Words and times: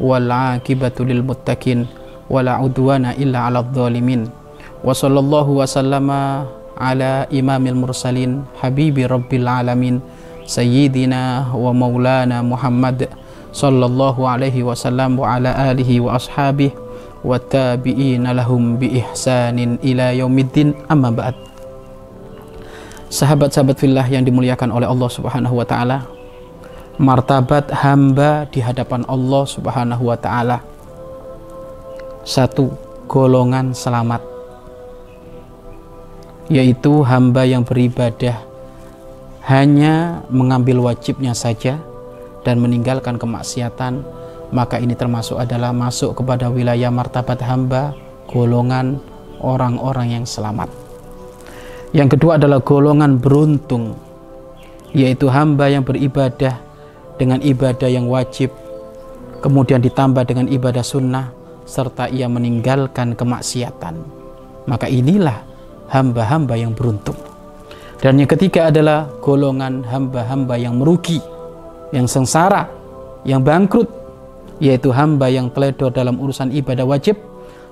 والعاقبة 0.00 0.96
للمتقين 1.00 1.80
ولا 2.30 2.52
عدوان 2.60 3.04
إلا 3.16 3.38
على 3.38 3.58
الظالمين. 3.64 4.22
وصلى 4.84 5.18
الله 5.18 5.46
وسلم 5.50 6.08
على 6.76 7.12
إمام 7.32 7.64
المرسلين 7.66 8.60
حبيب 8.60 8.96
رب 9.08 9.30
العالمين 9.32 10.00
سيدنا 10.46 11.50
ومولانا 11.56 12.44
محمد 12.44 13.08
صلى 13.56 13.84
الله 13.86 14.16
عليه 14.28 14.56
وسلم 14.62 15.18
وعلى 15.18 15.50
آله 15.72 15.90
وأصحابه 16.00 16.70
والتابعين 17.24 18.24
لهم 18.30 18.62
بإحسان 18.76 19.58
إلى 19.82 20.06
يوم 20.20 20.36
الدين. 20.38 20.68
أما 20.92 21.10
بعد 21.10 21.34
Sahabat-sahabat 23.06 23.78
fillah 23.78 24.02
yang 24.10 24.26
dimuliakan 24.26 24.74
oleh 24.74 24.84
Allah 24.90 25.06
Subhanahu 25.06 25.62
wa 25.62 25.66
taala, 25.66 26.04
martabat 26.96 27.68
hamba 27.72 28.48
di 28.48 28.64
hadapan 28.64 29.04
Allah 29.08 29.44
Subhanahu 29.44 30.08
wa 30.08 30.16
taala. 30.16 30.58
Satu 32.26 32.72
golongan 33.06 33.70
selamat 33.70 34.18
yaitu 36.46 37.02
hamba 37.02 37.42
yang 37.42 37.66
beribadah 37.66 38.38
hanya 39.46 40.22
mengambil 40.30 40.82
wajibnya 40.82 41.34
saja 41.34 41.78
dan 42.46 42.62
meninggalkan 42.62 43.18
kemaksiatan 43.18 44.02
maka 44.54 44.78
ini 44.78 44.94
termasuk 44.94 45.38
adalah 45.42 45.74
masuk 45.74 46.22
kepada 46.22 46.50
wilayah 46.50 46.90
martabat 46.90 47.42
hamba 47.42 47.94
golongan 48.30 48.98
orang-orang 49.42 50.18
yang 50.18 50.24
selamat. 50.26 50.70
Yang 51.94 52.18
kedua 52.18 52.38
adalah 52.38 52.62
golongan 52.62 53.18
beruntung 53.18 53.98
yaitu 54.94 55.26
hamba 55.30 55.70
yang 55.70 55.82
beribadah 55.82 56.65
dengan 57.16 57.40
ibadah 57.40 57.88
yang 57.88 58.06
wajib. 58.08 58.52
Kemudian 59.40 59.84
ditambah 59.84 60.24
dengan 60.24 60.48
ibadah 60.48 60.84
sunnah 60.84 61.32
serta 61.66 62.08
ia 62.08 62.30
meninggalkan 62.30 63.18
kemaksiatan. 63.18 63.94
Maka 64.64 64.86
inilah 64.88 65.42
hamba-hamba 65.90 66.54
yang 66.56 66.72
beruntung. 66.72 67.18
Dan 68.00 68.20
yang 68.20 68.30
ketiga 68.30 68.68
adalah 68.68 69.08
golongan 69.24 69.82
hamba-hamba 69.82 70.54
yang 70.60 70.76
merugi 70.76 71.18
yang 71.94 72.04
sengsara 72.04 72.68
yang 73.24 73.40
bangkrut 73.40 73.88
yaitu 74.60 74.92
hamba 74.92 75.32
yang 75.32 75.48
teledor 75.52 75.88
dalam 75.92 76.20
urusan 76.20 76.52
ibadah 76.52 76.84
wajib 76.84 77.16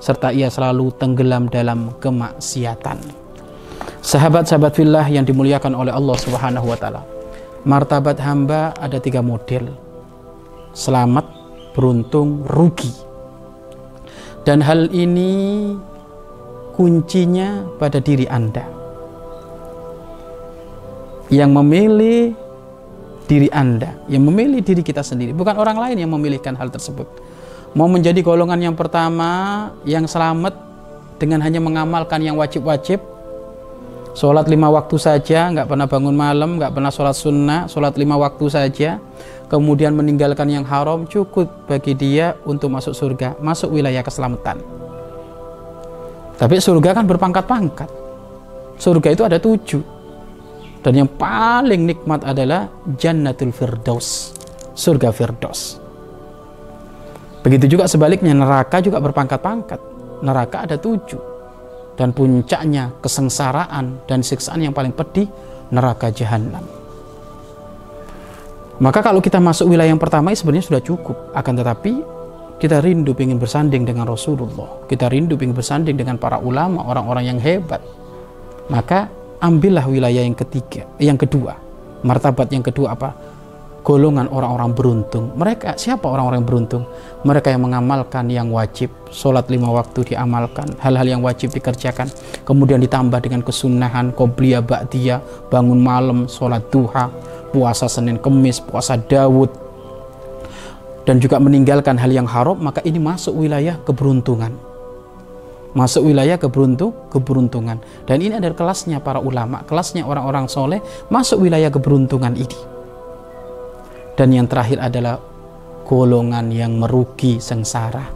serta 0.00 0.32
ia 0.32 0.48
selalu 0.48 0.92
tenggelam 0.96 1.48
dalam 1.48 1.92
kemaksiatan. 2.00 3.00
Sahabat-sahabat 4.04 4.72
fillah 4.76 5.06
yang 5.08 5.24
dimuliakan 5.24 5.72
oleh 5.76 5.92
Allah 5.92 6.16
Subhanahu 6.20 6.68
wa 6.68 6.76
taala 6.76 7.13
martabat 7.64 8.20
hamba 8.20 8.76
ada 8.76 9.00
tiga 9.00 9.24
model 9.24 9.72
selamat 10.76 11.24
beruntung 11.72 12.44
rugi 12.46 12.92
dan 14.44 14.60
hal 14.60 14.92
ini 14.92 15.72
kuncinya 16.76 17.64
pada 17.80 18.02
diri 18.02 18.28
Anda. 18.28 18.66
Yang 21.32 21.50
memilih 21.56 22.20
diri 23.24 23.48
Anda, 23.48 23.96
yang 24.12 24.28
memilih 24.28 24.60
diri 24.60 24.84
kita 24.84 25.00
sendiri, 25.00 25.32
bukan 25.32 25.56
orang 25.56 25.80
lain 25.80 25.96
yang 25.96 26.12
memilihkan 26.12 26.52
hal 26.60 26.68
tersebut. 26.68 27.08
Mau 27.72 27.88
menjadi 27.88 28.20
golongan 28.20 28.60
yang 28.60 28.76
pertama 28.76 29.72
yang 29.88 30.04
selamat 30.04 30.54
dengan 31.16 31.40
hanya 31.40 31.58
mengamalkan 31.58 32.20
yang 32.20 32.36
wajib-wajib, 32.36 33.00
sholat 34.14 34.46
lima 34.46 34.70
waktu 34.70 34.96
saja, 34.96 35.50
nggak 35.50 35.66
pernah 35.66 35.90
bangun 35.90 36.14
malam, 36.14 36.56
nggak 36.56 36.72
pernah 36.72 36.88
sholat 36.94 37.18
sunnah, 37.18 37.66
sholat 37.66 37.98
lima 37.98 38.14
waktu 38.14 38.46
saja, 38.46 39.02
kemudian 39.50 39.92
meninggalkan 39.92 40.46
yang 40.48 40.64
haram, 40.64 41.04
cukup 41.04 41.66
bagi 41.66 41.98
dia 41.98 42.38
untuk 42.46 42.70
masuk 42.70 42.94
surga, 42.94 43.36
masuk 43.42 43.74
wilayah 43.74 44.00
keselamatan. 44.00 44.62
Tapi 46.34 46.58
surga 46.58 46.98
kan 46.98 47.04
berpangkat-pangkat. 47.06 47.90
Surga 48.78 49.08
itu 49.14 49.22
ada 49.22 49.38
tujuh. 49.38 49.82
Dan 50.82 51.06
yang 51.06 51.10
paling 51.10 51.86
nikmat 51.86 52.26
adalah 52.26 52.68
Jannatul 52.98 53.54
Firdaus. 53.54 54.34
Surga 54.74 55.14
Firdaus. 55.14 55.78
Begitu 57.40 57.78
juga 57.78 57.86
sebaliknya 57.86 58.34
neraka 58.34 58.82
juga 58.82 58.98
berpangkat-pangkat. 58.98 59.80
Neraka 60.26 60.66
ada 60.66 60.76
tujuh. 60.76 61.33
Dan 61.94 62.10
puncaknya 62.10 62.90
kesengsaraan 62.98 64.02
dan 64.10 64.26
siksaan 64.26 64.66
yang 64.66 64.74
paling 64.74 64.90
pedih 64.90 65.30
neraka 65.70 66.10
jahanam. 66.10 66.62
Maka 68.82 69.06
kalau 69.06 69.22
kita 69.22 69.38
masuk 69.38 69.70
wilayah 69.70 69.94
yang 69.94 70.02
pertama 70.02 70.34
sebenarnya 70.34 70.66
sudah 70.66 70.82
cukup. 70.82 71.14
Akan 71.30 71.54
tetapi 71.54 72.02
kita 72.58 72.82
rindu 72.82 73.14
ingin 73.14 73.38
bersanding 73.38 73.86
dengan 73.86 74.10
Rasulullah. 74.10 74.86
Kita 74.90 75.06
rindu 75.06 75.38
ingin 75.38 75.54
bersanding 75.54 75.94
dengan 75.94 76.18
para 76.18 76.42
ulama, 76.42 76.82
orang-orang 76.82 77.30
yang 77.30 77.38
hebat. 77.38 77.78
Maka 78.66 79.06
ambillah 79.38 79.86
wilayah 79.86 80.26
yang 80.26 80.34
ketiga, 80.34 80.88
yang 80.98 81.14
kedua. 81.14 81.54
Martabat 82.02 82.50
yang 82.50 82.66
kedua 82.66 82.98
apa? 82.98 83.33
Golongan 83.84 84.32
orang-orang 84.32 84.72
beruntung. 84.72 85.36
Mereka 85.36 85.76
siapa 85.76 86.08
orang-orang 86.08 86.40
beruntung? 86.40 86.88
Mereka 87.20 87.52
yang 87.52 87.68
mengamalkan 87.68 88.32
yang 88.32 88.48
wajib, 88.48 88.88
sholat 89.12 89.44
lima 89.52 89.68
waktu 89.68 90.08
diamalkan, 90.08 90.72
hal-hal 90.80 91.04
yang 91.04 91.20
wajib 91.20 91.52
dikerjakan, 91.52 92.08
kemudian 92.48 92.80
ditambah 92.80 93.20
dengan 93.20 93.44
kesunahan, 93.44 94.16
qobliyah, 94.16 94.64
ba'diyah, 94.64 95.20
bangun 95.52 95.84
malam, 95.84 96.24
sholat 96.24 96.64
duha, 96.72 97.12
puasa 97.52 97.84
Senin 97.84 98.16
Kemis, 98.16 98.56
puasa 98.56 98.96
Dawud, 98.96 99.52
dan 101.04 101.20
juga 101.20 101.36
meninggalkan 101.36 102.00
hal 102.00 102.08
yang 102.08 102.24
haram, 102.24 102.56
maka 102.56 102.80
ini 102.88 102.96
masuk 102.96 103.36
wilayah 103.36 103.76
keberuntungan. 103.84 104.56
Masuk 105.76 106.08
wilayah 106.08 106.40
keberuntung, 106.40 106.96
keberuntungan. 107.12 107.84
Dan 108.08 108.24
ini 108.24 108.40
adalah 108.40 108.56
kelasnya 108.56 109.04
para 109.04 109.20
ulama, 109.20 109.60
kelasnya 109.68 110.08
orang-orang 110.08 110.48
soleh, 110.48 110.80
masuk 111.12 111.44
wilayah 111.44 111.68
keberuntungan 111.68 112.32
ini. 112.32 112.73
Dan 114.14 114.30
yang 114.30 114.46
terakhir 114.46 114.78
adalah 114.78 115.18
golongan 115.84 116.48
yang 116.54 116.78
merugi 116.78 117.42
sengsara. 117.42 118.06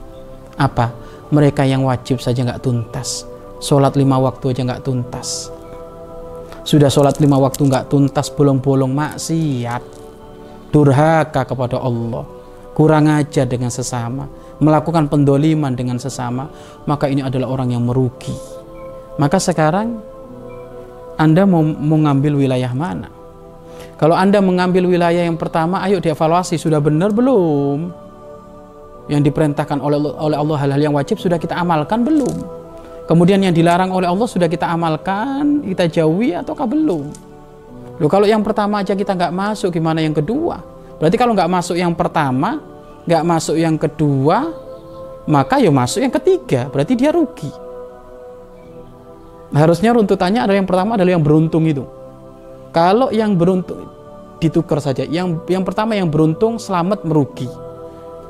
Apa? 0.59 0.95
Mereka 1.29 1.67
yang 1.69 1.85
wajib 1.85 2.23
saja 2.23 2.47
nggak 2.47 2.63
tuntas. 2.63 3.27
Sholat 3.59 3.99
lima 3.99 4.17
waktu 4.23 4.55
aja 4.55 4.63
nggak 4.65 4.85
tuntas. 4.87 5.51
Sudah 6.63 6.89
sholat 6.89 7.19
lima 7.19 7.37
waktu 7.41 7.67
nggak 7.67 7.91
tuntas, 7.91 8.31
bolong-bolong 8.31 8.95
maksiat. 8.95 9.83
Durhaka 10.69 11.49
kepada 11.49 11.81
Allah 11.81 12.39
kurang 12.79 13.11
ajar 13.11 13.43
dengan 13.51 13.75
sesama, 13.75 14.31
melakukan 14.63 15.11
pendoliman 15.11 15.75
dengan 15.75 15.99
sesama, 15.99 16.47
maka 16.87 17.11
ini 17.11 17.27
adalah 17.27 17.51
orang 17.51 17.75
yang 17.75 17.83
merugi. 17.83 18.31
Maka 19.19 19.43
sekarang 19.43 19.99
Anda 21.19 21.43
mau 21.43 21.67
mengambil 21.67 22.39
wilayah 22.39 22.71
mana? 22.71 23.11
Kalau 23.99 24.15
Anda 24.15 24.39
mengambil 24.39 24.87
wilayah 24.87 25.27
yang 25.27 25.35
pertama, 25.35 25.83
ayo 25.83 25.99
dievaluasi 25.99 26.55
sudah 26.55 26.79
benar 26.79 27.11
belum? 27.11 27.91
Yang 29.11 29.27
diperintahkan 29.27 29.83
oleh 29.83 29.99
oleh 29.99 30.37
Allah 30.39 30.57
hal-hal 30.63 30.81
yang 30.87 30.95
wajib 30.95 31.19
sudah 31.19 31.35
kita 31.35 31.59
amalkan 31.59 32.07
belum? 32.07 32.31
Kemudian 33.11 33.43
yang 33.43 33.51
dilarang 33.51 33.91
oleh 33.91 34.07
Allah 34.07 34.29
sudah 34.31 34.47
kita 34.47 34.71
amalkan, 34.71 35.67
kita 35.67 35.91
jauhi 35.91 36.31
ataukah 36.39 36.71
belum? 36.71 37.11
Loh 37.99 38.07
kalau 38.07 38.31
yang 38.31 38.47
pertama 38.47 38.87
aja 38.87 38.95
kita 38.95 39.19
nggak 39.19 39.35
masuk, 39.35 39.75
gimana 39.75 39.99
yang 39.99 40.15
kedua? 40.15 40.63
Berarti 41.03 41.19
kalau 41.19 41.35
nggak 41.35 41.51
masuk 41.51 41.75
yang 41.75 41.91
pertama, 41.91 42.63
nggak 43.03 43.25
masuk 43.27 43.59
yang 43.59 43.75
kedua, 43.75 44.55
maka 45.27 45.59
ya 45.59 45.75
masuk 45.75 46.07
yang 46.07 46.15
ketiga. 46.15 46.71
Berarti 46.71 46.95
dia 46.95 47.11
rugi. 47.11 47.51
Harusnya 49.51 49.91
runtutannya 49.91 50.39
adalah 50.45 50.59
yang 50.63 50.69
pertama 50.71 50.95
adalah 50.95 51.19
yang 51.19 51.25
beruntung 51.25 51.67
itu. 51.67 51.98
Kalau 52.79 53.11
yang 53.11 53.35
beruntung 53.35 53.91
ditukar 54.39 54.79
saja. 54.79 55.03
Yang 55.03 55.43
yang 55.51 55.67
pertama 55.67 55.99
yang 55.99 56.07
beruntung 56.07 56.63
selamat 56.63 57.03
merugi. 57.03 57.51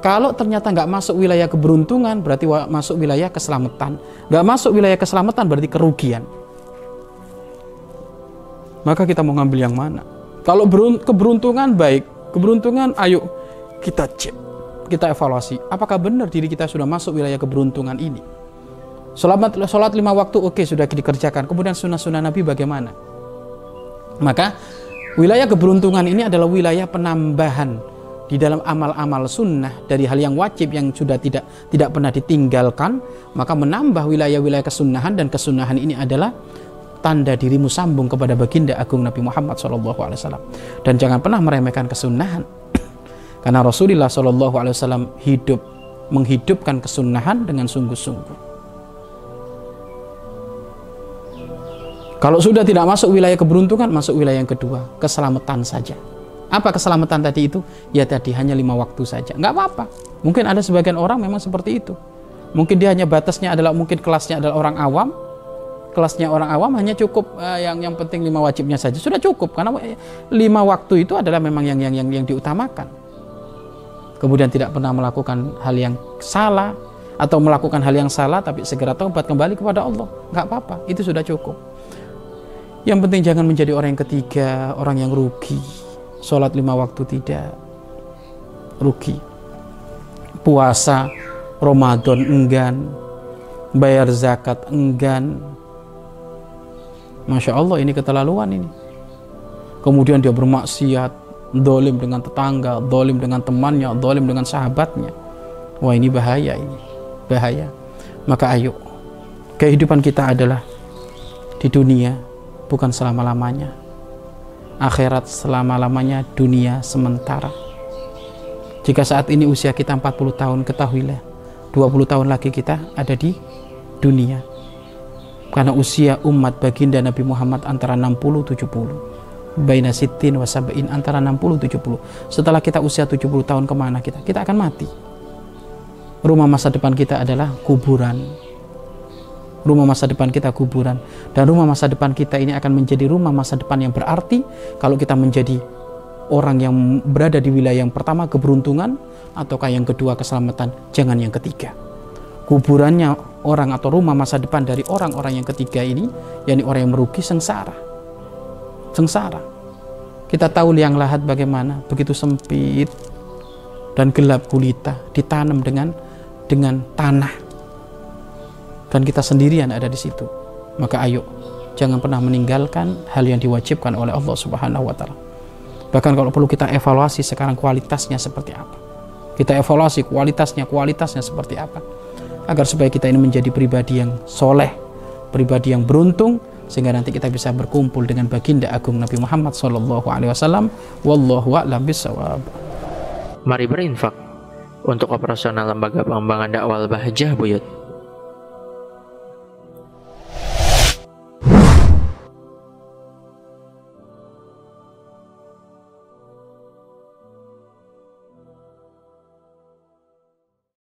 Kalau 0.01 0.33
ternyata 0.33 0.73
nggak 0.73 0.89
masuk 0.89 1.21
wilayah 1.21 1.45
keberuntungan 1.45 2.25
berarti 2.25 2.49
masuk 2.49 2.97
wilayah 2.97 3.29
keselamatan. 3.29 4.01
Nggak 4.33 4.45
masuk 4.49 4.73
wilayah 4.73 4.97
keselamatan 4.97 5.45
berarti 5.45 5.69
kerugian. 5.69 6.25
Maka 8.89 9.05
kita 9.05 9.21
mau 9.21 9.37
ngambil 9.37 9.69
yang 9.69 9.77
mana? 9.77 10.01
Kalau 10.49 10.65
keberuntungan 11.05 11.77
baik, 11.77 12.09
keberuntungan 12.33 12.97
ayo 12.97 13.29
kita 13.85 14.09
cek 14.09 14.49
kita 14.89 15.13
evaluasi, 15.13 15.61
apakah 15.69 16.01
benar 16.01 16.33
diri 16.33 16.49
kita 16.49 16.65
sudah 16.65 16.89
masuk 16.89 17.21
wilayah 17.21 17.37
keberuntungan 17.37 18.01
ini? 18.01 18.25
Sholat, 19.13 19.53
sholat 19.69 19.93
lima 19.93 20.17
waktu 20.17 20.41
oke 20.41 20.57
okay, 20.57 20.65
sudah 20.65 20.89
dikerjakan. 20.89 21.45
Kemudian 21.45 21.77
sunnah-sunnah 21.77 22.25
Nabi 22.25 22.41
bagaimana? 22.41 23.18
Maka 24.19 24.55
wilayah 25.19 25.47
keberuntungan 25.47 26.07
ini 26.07 26.27
adalah 26.27 26.47
wilayah 26.47 26.87
penambahan 26.87 27.79
di 28.29 28.37
dalam 28.37 28.61
amal-amal 28.61 29.25
sunnah 29.25 29.73
dari 29.89 30.05
hal 30.05 30.21
yang 30.21 30.37
wajib 30.37 30.71
yang 30.71 30.93
sudah 30.93 31.17
tidak 31.17 31.49
tidak 31.73 31.89
pernah 31.97 32.13
ditinggalkan 32.13 33.01
maka 33.33 33.57
menambah 33.57 34.05
wilayah-wilayah 34.05 34.61
kesunahan 34.61 35.17
dan 35.17 35.33
kesunahan 35.33 35.81
ini 35.81 35.97
adalah 35.97 36.31
tanda 37.01 37.33
dirimu 37.35 37.73
sambung 37.73 38.05
kepada 38.05 38.37
baginda 38.37 38.77
agung 38.77 39.01
Nabi 39.01 39.25
Muhammad 39.25 39.57
SAW 39.57 39.81
dan 40.85 40.95
jangan 41.01 41.25
pernah 41.25 41.41
meremehkan 41.41 41.89
kesunahan 41.89 42.45
karena 43.43 43.65
Rasulullah 43.65 44.13
SAW 44.13 45.17
hidup 45.25 45.61
menghidupkan 46.13 46.85
kesunahan 46.85 47.49
dengan 47.49 47.65
sungguh-sungguh 47.65 48.48
Kalau 52.19 52.43
sudah 52.43 52.67
tidak 52.67 52.83
masuk 52.83 53.15
wilayah 53.15 53.39
keberuntungan, 53.39 53.87
masuk 53.95 54.19
wilayah 54.19 54.43
yang 54.43 54.51
kedua, 54.51 54.91
keselamatan 54.99 55.63
saja. 55.63 55.95
Apa 56.51 56.75
keselamatan 56.75 57.23
tadi 57.23 57.47
itu? 57.47 57.63
Ya 57.95 58.03
tadi 58.09 58.35
hanya 58.35 58.59
lima 58.59 58.75
waktu 58.75 59.07
saja. 59.07 59.39
Nggak 59.39 59.53
apa-apa. 59.55 59.85
Mungkin 60.27 60.51
ada 60.51 60.59
sebagian 60.59 60.99
orang 60.99 61.23
memang 61.23 61.39
seperti 61.39 61.79
itu. 61.79 61.95
Mungkin 62.57 62.81
dia 62.81 62.91
hanya 62.91 63.07
batasnya 63.07 63.55
adalah 63.55 63.71
mungkin 63.71 64.03
kelasnya 64.03 64.43
adalah 64.43 64.59
orang 64.59 64.77
awam. 64.81 65.09
Kelasnya 65.95 66.27
orang 66.27 66.51
awam 66.51 66.75
hanya 66.75 66.99
cukup 66.99 67.39
uh, 67.39 67.59
yang 67.59 67.79
yang 67.85 67.95
penting 67.95 68.23
lima 68.27 68.39
wajibnya 68.39 68.79
saja 68.79 69.01
sudah 69.01 69.19
cukup 69.19 69.57
karena 69.57 69.73
eh, 69.83 69.99
lima 70.31 70.63
waktu 70.63 71.03
itu 71.03 71.17
adalah 71.17 71.43
memang 71.43 71.65
yang 71.65 71.79
yang 71.81 71.95
yang, 71.95 72.09
yang 72.11 72.25
diutamakan. 72.27 72.87
Kemudian 74.19 74.51
tidak 74.51 74.75
pernah 74.75 74.91
melakukan 74.91 75.59
hal 75.63 75.75
yang 75.75 75.95
salah 76.19 76.75
atau 77.19 77.39
melakukan 77.43 77.83
hal 77.83 77.95
yang 77.95 78.11
salah 78.11 78.43
tapi 78.43 78.63
segera 78.67 78.95
tobat 78.95 79.27
kembali 79.27 79.55
kepada 79.59 79.87
Allah. 79.87 80.07
Nggak 80.35 80.45
apa-apa, 80.51 80.75
itu 80.91 81.03
sudah 81.03 81.23
cukup. 81.23 81.68
Yang 82.87 82.99
penting 83.07 83.23
jangan 83.27 83.45
menjadi 83.47 83.73
orang 83.75 83.95
yang 83.95 84.03
ketiga, 84.07 84.75
orang 84.79 85.03
yang 85.03 85.11
rugi. 85.11 85.59
Sholat 86.23 86.55
lima 86.55 86.75
waktu 86.79 87.03
tidak 87.07 87.55
rugi. 88.79 89.19
Puasa 90.43 91.11
Ramadan 91.59 92.23
enggan, 92.23 92.75
bayar 93.75 94.07
zakat 94.15 94.71
enggan. 94.71 95.43
Masya 97.27 97.55
Allah 97.55 97.83
ini 97.83 97.91
keterlaluan 97.93 98.51
ini. 98.55 98.69
Kemudian 99.83 100.23
dia 100.23 100.35
bermaksiat, 100.35 101.13
dolim 101.55 101.99
dengan 101.99 102.23
tetangga, 102.23 102.83
dolim 102.83 103.19
dengan 103.19 103.43
temannya, 103.43 103.95
dolim 103.99 104.25
dengan 104.27 104.47
sahabatnya. 104.47 105.13
Wah 105.79 105.95
ini 105.95 106.11
bahaya 106.11 106.59
ini, 106.59 106.79
bahaya. 107.31 107.71
Maka 108.27 108.59
ayo, 108.59 108.75
kehidupan 109.57 110.03
kita 110.03 110.35
adalah 110.35 110.61
di 111.59 111.69
dunia 111.71 112.28
bukan 112.69 112.93
selama-lamanya. 112.93 113.73
Akhirat 114.79 115.27
selama-lamanya 115.27 116.23
dunia 116.39 116.85
sementara. 116.87 117.51
Jika 118.87 119.03
saat 119.03 119.27
ini 119.29 119.45
usia 119.45 119.75
kita 119.75 119.99
40 119.99 120.39
tahun, 120.39 120.61
ketahuilah 120.63 121.21
20 121.75 122.07
tahun 122.09 122.27
lagi 122.31 122.49
kita 122.49 122.79
ada 122.95 123.15
di 123.19 123.35
dunia. 123.99 124.41
Karena 125.51 125.75
usia 125.75 126.21
umat 126.23 126.61
baginda 126.63 127.01
Nabi 127.03 127.25
Muhammad 127.25 127.65
antara 127.67 127.99
60 127.99 128.55
70. 128.55 129.59
Baina 129.59 129.91
sitin 129.91 130.39
wa 130.39 130.47
sab'in 130.47 130.87
antara 130.89 131.19
60 131.19 131.59
70. 131.67 131.99
Setelah 132.31 132.63
kita 132.63 132.79
usia 132.79 133.09
70 133.09 133.27
tahun 133.43 133.65
ke 133.67 133.75
mana 133.75 133.99
kita? 133.99 134.23
Kita 134.23 134.47
akan 134.47 134.57
mati. 134.57 134.87
Rumah 136.23 136.47
masa 136.47 136.71
depan 136.71 136.95
kita 136.95 137.19
adalah 137.19 137.51
kuburan 137.67 138.48
rumah 139.67 139.87
masa 139.89 140.07
depan 140.07 140.31
kita 140.31 140.55
kuburan. 140.55 140.99
Dan 141.35 141.49
rumah 141.49 141.67
masa 141.67 141.91
depan 141.91 142.15
kita 142.15 142.39
ini 142.39 142.55
akan 142.55 142.71
menjadi 142.83 143.09
rumah 143.11 143.35
masa 143.35 143.59
depan 143.59 143.83
yang 143.83 143.93
berarti 143.95 144.43
kalau 144.79 144.95
kita 144.95 145.15
menjadi 145.19 145.59
orang 146.29 146.61
yang 146.61 146.75
berada 147.03 147.41
di 147.41 147.49
wilayah 147.49 147.83
yang 147.83 147.93
pertama 147.93 148.29
keberuntungan 148.29 149.01
ataukah 149.35 149.71
yang 149.73 149.87
kedua 149.87 150.15
keselamatan. 150.15 150.71
Jangan 150.93 151.17
yang 151.19 151.33
ketiga. 151.33 151.73
Kuburannya 152.49 153.13
orang 153.45 153.77
atau 153.77 153.93
rumah 153.93 154.17
masa 154.17 154.41
depan 154.41 154.65
dari 154.65 154.81
orang-orang 154.89 155.41
yang 155.41 155.47
ketiga 155.47 155.85
ini 155.85 156.09
yakni 156.49 156.65
orang 156.65 156.89
yang 156.89 156.93
merugi 156.97 157.21
sengsara. 157.21 157.77
Sengsara. 158.97 159.41
Kita 160.29 160.49
tahu 160.49 160.77
liang 160.77 160.97
lahat 160.97 161.25
bagaimana. 161.25 161.85
Begitu 161.89 162.17
sempit 162.17 162.89
dan 163.97 164.13
gelap 164.13 164.49
gulita 164.49 164.97
ditanam 165.13 165.61
dengan 165.61 165.93
dengan 166.49 166.81
tanah 166.97 167.48
dan 168.89 169.05
kita 169.05 169.21
sendirian 169.21 169.73
ada 169.73 169.89
di 169.89 169.97
situ. 169.97 170.25
Maka 170.79 171.05
ayo 171.05 171.25
jangan 171.79 172.03
pernah 172.03 172.19
meninggalkan 172.19 172.99
hal 173.13 173.25
yang 173.25 173.39
diwajibkan 173.39 173.95
oleh 173.95 174.11
Allah 174.11 174.37
Subhanahu 174.37 174.89
wa 174.89 174.95
taala. 174.97 175.17
Bahkan 175.89 176.13
kalau 176.13 176.29
perlu 176.29 176.45
kita 176.45 176.69
evaluasi 176.69 177.25
sekarang 177.25 177.57
kualitasnya 177.57 178.21
seperti 178.21 178.53
apa. 178.53 178.77
Kita 179.39 179.55
evaluasi 179.55 180.05
kualitasnya, 180.05 180.67
kualitasnya 180.67 181.23
seperti 181.23 181.55
apa. 181.57 181.79
Agar 182.51 182.67
supaya 182.67 182.91
kita 182.91 183.07
ini 183.07 183.23
menjadi 183.23 183.49
pribadi 183.55 184.03
yang 184.03 184.19
soleh, 184.27 184.75
pribadi 185.31 185.71
yang 185.73 185.87
beruntung, 185.87 186.43
sehingga 186.69 186.93
nanti 186.93 187.15
kita 187.15 187.33
bisa 187.33 187.55
berkumpul 187.55 188.05
dengan 188.05 188.29
baginda 188.29 188.69
agung 188.69 189.01
Nabi 189.01 189.17
Muhammad 189.17 189.57
Sallallahu 189.57 190.05
Alaihi 190.11 190.35
Wasallam. 190.35 190.69
Wallahu 191.07 191.57
a'lam 191.57 191.87
bishawab. 191.89 192.43
Mari 193.49 193.65
berinfak 193.65 194.13
untuk 194.85 195.09
operasional 195.15 195.73
lembaga 195.73 196.05
pengembangan 196.05 196.49
dakwah 196.53 196.85
Bahjah 196.85 197.33
Buyut. 197.39 197.65